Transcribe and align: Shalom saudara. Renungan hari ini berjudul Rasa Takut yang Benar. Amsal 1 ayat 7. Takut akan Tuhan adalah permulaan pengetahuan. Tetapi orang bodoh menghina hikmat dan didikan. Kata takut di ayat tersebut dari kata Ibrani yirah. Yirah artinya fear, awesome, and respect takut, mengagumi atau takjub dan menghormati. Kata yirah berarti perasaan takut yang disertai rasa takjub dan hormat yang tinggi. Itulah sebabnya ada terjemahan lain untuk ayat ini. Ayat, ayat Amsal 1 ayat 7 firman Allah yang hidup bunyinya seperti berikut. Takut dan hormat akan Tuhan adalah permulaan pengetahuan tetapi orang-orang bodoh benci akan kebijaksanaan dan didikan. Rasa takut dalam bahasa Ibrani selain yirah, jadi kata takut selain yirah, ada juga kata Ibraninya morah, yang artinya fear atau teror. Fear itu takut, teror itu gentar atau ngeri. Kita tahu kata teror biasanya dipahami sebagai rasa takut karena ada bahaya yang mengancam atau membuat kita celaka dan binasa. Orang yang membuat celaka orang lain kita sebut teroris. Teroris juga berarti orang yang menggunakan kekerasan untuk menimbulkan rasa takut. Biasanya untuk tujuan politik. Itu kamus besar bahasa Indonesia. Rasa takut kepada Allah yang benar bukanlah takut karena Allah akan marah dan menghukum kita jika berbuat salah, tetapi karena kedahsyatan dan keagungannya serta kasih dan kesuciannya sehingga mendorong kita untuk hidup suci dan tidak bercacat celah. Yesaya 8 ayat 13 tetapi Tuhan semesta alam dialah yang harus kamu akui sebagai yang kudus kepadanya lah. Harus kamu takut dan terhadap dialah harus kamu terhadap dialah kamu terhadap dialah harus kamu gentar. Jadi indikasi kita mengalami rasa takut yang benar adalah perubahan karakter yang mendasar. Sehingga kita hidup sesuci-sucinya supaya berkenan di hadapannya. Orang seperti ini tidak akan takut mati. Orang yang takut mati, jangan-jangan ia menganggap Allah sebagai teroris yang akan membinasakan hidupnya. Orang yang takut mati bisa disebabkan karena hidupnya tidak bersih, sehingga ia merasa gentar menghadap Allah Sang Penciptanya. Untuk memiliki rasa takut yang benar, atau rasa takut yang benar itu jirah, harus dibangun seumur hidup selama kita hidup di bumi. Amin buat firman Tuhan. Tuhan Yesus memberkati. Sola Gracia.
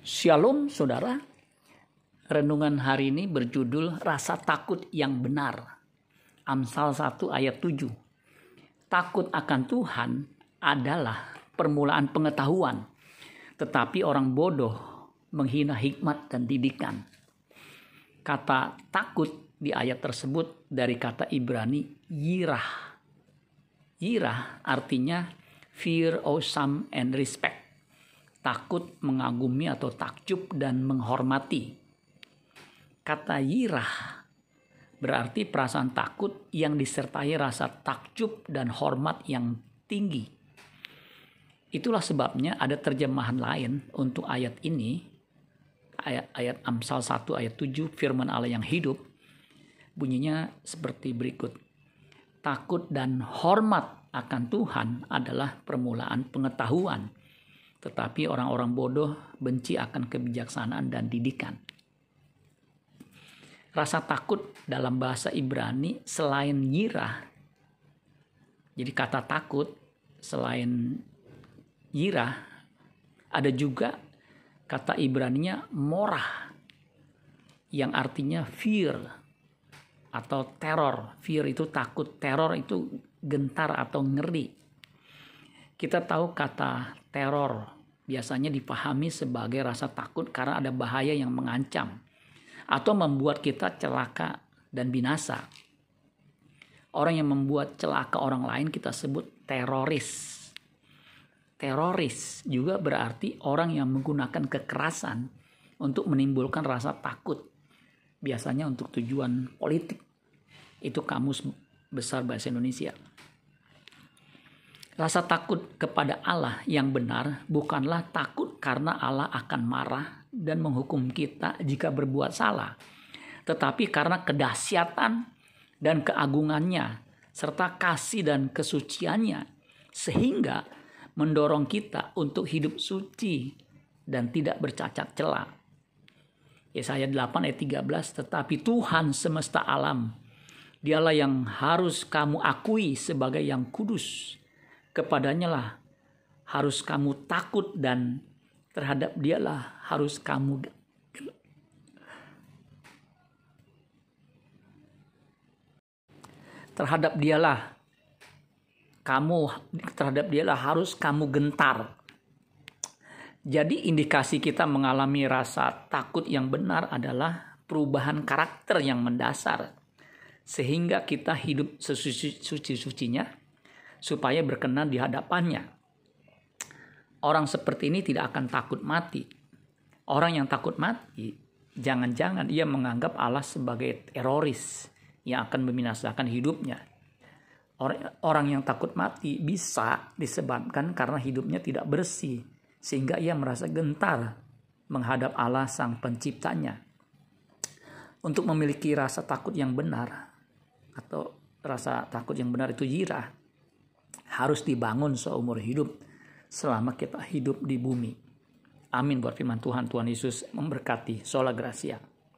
Shalom 0.00 0.72
saudara. 0.72 1.20
Renungan 2.24 2.80
hari 2.80 3.12
ini 3.12 3.28
berjudul 3.28 4.00
Rasa 4.00 4.40
Takut 4.40 4.88
yang 4.96 5.20
Benar. 5.20 5.76
Amsal 6.48 6.96
1 6.96 7.28
ayat 7.28 7.60
7. 7.60 7.84
Takut 8.88 9.28
akan 9.28 9.60
Tuhan 9.68 10.10
adalah 10.56 11.36
permulaan 11.52 12.08
pengetahuan. 12.16 12.80
Tetapi 13.60 14.00
orang 14.00 14.32
bodoh 14.32 14.72
menghina 15.36 15.76
hikmat 15.76 16.32
dan 16.32 16.48
didikan. 16.48 17.04
Kata 18.24 18.80
takut 18.88 19.52
di 19.60 19.68
ayat 19.68 20.00
tersebut 20.00 20.64
dari 20.72 20.96
kata 20.96 21.28
Ibrani 21.28 22.08
yirah. 22.08 22.96
Yirah 24.00 24.64
artinya 24.64 25.28
fear, 25.76 26.24
awesome, 26.24 26.88
and 26.88 27.12
respect 27.12 27.59
takut, 28.40 28.96
mengagumi 29.04 29.68
atau 29.68 29.92
takjub 29.92 30.52
dan 30.56 30.84
menghormati. 30.84 31.76
Kata 33.00 33.40
yirah 33.40 34.20
berarti 35.00 35.48
perasaan 35.48 35.96
takut 35.96 36.52
yang 36.52 36.76
disertai 36.76 37.32
rasa 37.40 37.72
takjub 37.72 38.44
dan 38.44 38.68
hormat 38.68 39.24
yang 39.24 39.56
tinggi. 39.88 40.28
Itulah 41.70 42.02
sebabnya 42.02 42.58
ada 42.60 42.76
terjemahan 42.76 43.38
lain 43.40 43.72
untuk 43.96 44.26
ayat 44.26 44.60
ini. 44.66 45.08
Ayat, 46.00 46.32
ayat 46.32 46.56
Amsal 46.64 47.04
1 47.04 47.28
ayat 47.36 47.54
7 47.60 47.92
firman 47.92 48.32
Allah 48.32 48.56
yang 48.56 48.64
hidup 48.64 48.96
bunyinya 49.92 50.48
seperti 50.64 51.12
berikut. 51.12 51.60
Takut 52.40 52.88
dan 52.88 53.20
hormat 53.20 54.08
akan 54.16 54.42
Tuhan 54.48 54.88
adalah 55.12 55.60
permulaan 55.60 56.24
pengetahuan 56.32 57.12
tetapi 57.80 58.28
orang-orang 58.28 58.70
bodoh 58.76 59.10
benci 59.40 59.80
akan 59.80 60.06
kebijaksanaan 60.06 60.86
dan 60.92 61.08
didikan. 61.08 61.56
Rasa 63.72 64.04
takut 64.04 64.52
dalam 64.68 65.00
bahasa 65.00 65.32
Ibrani 65.32 66.02
selain 66.04 66.60
yirah, 66.60 67.22
jadi 68.74 68.92
kata 68.92 69.24
takut 69.24 69.72
selain 70.20 71.00
yirah, 71.94 72.34
ada 73.30 73.50
juga 73.54 73.96
kata 74.66 74.98
Ibraninya 74.98 75.70
morah, 75.72 76.50
yang 77.70 77.94
artinya 77.94 78.42
fear 78.42 78.98
atau 80.10 80.40
teror. 80.58 81.14
Fear 81.22 81.46
itu 81.46 81.70
takut, 81.70 82.18
teror 82.18 82.58
itu 82.58 82.90
gentar 83.22 83.70
atau 83.78 84.02
ngeri. 84.02 84.50
Kita 85.78 86.02
tahu 86.02 86.34
kata 86.34 86.98
teror 87.14 87.79
biasanya 88.10 88.50
dipahami 88.50 89.06
sebagai 89.06 89.62
rasa 89.62 89.86
takut 89.86 90.34
karena 90.34 90.58
ada 90.58 90.74
bahaya 90.74 91.14
yang 91.14 91.30
mengancam 91.30 92.02
atau 92.66 92.92
membuat 92.98 93.38
kita 93.38 93.78
celaka 93.78 94.42
dan 94.66 94.90
binasa. 94.90 95.46
Orang 96.90 97.22
yang 97.22 97.30
membuat 97.30 97.78
celaka 97.78 98.18
orang 98.18 98.42
lain 98.42 98.66
kita 98.74 98.90
sebut 98.90 99.46
teroris. 99.46 100.42
Teroris 101.54 102.42
juga 102.50 102.82
berarti 102.82 103.38
orang 103.46 103.78
yang 103.78 103.86
menggunakan 103.94 104.50
kekerasan 104.50 105.30
untuk 105.78 106.10
menimbulkan 106.10 106.66
rasa 106.66 106.98
takut. 106.98 107.46
Biasanya 108.18 108.66
untuk 108.66 108.90
tujuan 108.90 109.54
politik. 109.54 110.02
Itu 110.82 111.06
kamus 111.06 111.46
besar 111.94 112.26
bahasa 112.26 112.50
Indonesia. 112.50 112.90
Rasa 115.00 115.24
takut 115.24 115.80
kepada 115.80 116.20
Allah 116.20 116.60
yang 116.68 116.92
benar 116.92 117.48
bukanlah 117.48 118.12
takut 118.12 118.60
karena 118.60 119.00
Allah 119.00 119.32
akan 119.32 119.62
marah 119.64 120.28
dan 120.28 120.60
menghukum 120.60 121.08
kita 121.08 121.56
jika 121.64 121.88
berbuat 121.88 122.36
salah, 122.36 122.76
tetapi 123.48 123.88
karena 123.88 124.20
kedahsyatan 124.20 125.24
dan 125.80 126.04
keagungannya 126.04 127.00
serta 127.32 127.80
kasih 127.80 128.28
dan 128.28 128.52
kesuciannya 128.52 129.48
sehingga 129.88 130.68
mendorong 131.16 131.64
kita 131.64 132.12
untuk 132.20 132.44
hidup 132.44 132.76
suci 132.76 133.56
dan 134.04 134.28
tidak 134.28 134.60
bercacat 134.60 135.16
celah. 135.16 135.48
Yesaya 136.76 137.08
8 137.08 137.48
ayat 137.48 137.56
13 137.56 138.20
tetapi 138.20 138.60
Tuhan 138.60 139.16
semesta 139.16 139.64
alam 139.64 140.12
dialah 140.84 141.16
yang 141.16 141.48
harus 141.48 142.04
kamu 142.04 142.36
akui 142.44 143.00
sebagai 143.00 143.40
yang 143.40 143.64
kudus 143.72 144.36
kepadanya 144.90 145.48
lah. 145.48 145.68
Harus 146.50 146.82
kamu 146.82 147.30
takut 147.30 147.74
dan 147.78 148.22
terhadap 148.70 149.14
dialah 149.18 149.82
harus 149.90 150.18
kamu 150.22 150.62
terhadap 156.74 157.12
dialah 157.18 157.74
kamu 159.02 159.50
terhadap 159.98 160.26
dialah 160.30 160.58
harus 160.58 160.94
kamu 160.94 161.26
gentar. 161.34 161.98
Jadi 163.40 163.88
indikasi 163.88 164.38
kita 164.38 164.68
mengalami 164.68 165.24
rasa 165.24 165.88
takut 165.88 166.28
yang 166.28 166.52
benar 166.52 166.92
adalah 166.92 167.56
perubahan 167.64 168.22
karakter 168.22 168.84
yang 168.84 169.00
mendasar. 169.00 169.74
Sehingga 170.44 171.08
kita 171.08 171.32
hidup 171.34 171.80
sesuci-sucinya 171.80 173.24
supaya 174.00 174.40
berkenan 174.40 174.88
di 174.88 174.96
hadapannya. 174.96 175.62
Orang 177.20 177.44
seperti 177.44 177.92
ini 177.92 178.00
tidak 178.00 178.32
akan 178.32 178.48
takut 178.48 178.80
mati. 178.80 179.28
Orang 180.08 180.40
yang 180.40 180.48
takut 180.48 180.80
mati, 180.80 181.36
jangan-jangan 181.76 182.48
ia 182.48 182.64
menganggap 182.64 183.14
Allah 183.14 183.44
sebagai 183.44 184.08
teroris 184.10 184.88
yang 185.22 185.46
akan 185.46 185.68
membinasakan 185.68 186.26
hidupnya. 186.26 186.80
Orang 188.24 188.52
yang 188.52 188.60
takut 188.60 188.92
mati 188.92 189.40
bisa 189.40 190.12
disebabkan 190.16 190.92
karena 190.92 191.16
hidupnya 191.16 191.60
tidak 191.64 191.88
bersih, 191.88 192.44
sehingga 192.80 193.16
ia 193.16 193.32
merasa 193.32 193.68
gentar 193.68 194.36
menghadap 194.88 195.32
Allah 195.36 195.64
Sang 195.64 195.96
Penciptanya. 196.00 196.76
Untuk 198.20 198.44
memiliki 198.44 198.92
rasa 198.92 199.24
takut 199.24 199.56
yang 199.56 199.72
benar, 199.72 200.28
atau 200.92 201.40
rasa 201.64 202.04
takut 202.12 202.36
yang 202.36 202.52
benar 202.52 202.76
itu 202.76 202.84
jirah, 202.84 203.32
harus 204.30 204.62
dibangun 204.62 205.18
seumur 205.18 205.58
hidup 205.58 205.98
selama 206.50 206.94
kita 206.94 207.18
hidup 207.22 207.62
di 207.62 207.78
bumi. 207.78 208.12
Amin 208.90 209.22
buat 209.22 209.38
firman 209.38 209.62
Tuhan. 209.62 209.86
Tuhan 209.86 210.10
Yesus 210.10 210.50
memberkati. 210.50 211.22
Sola 211.22 211.54
Gracia. 211.54 212.02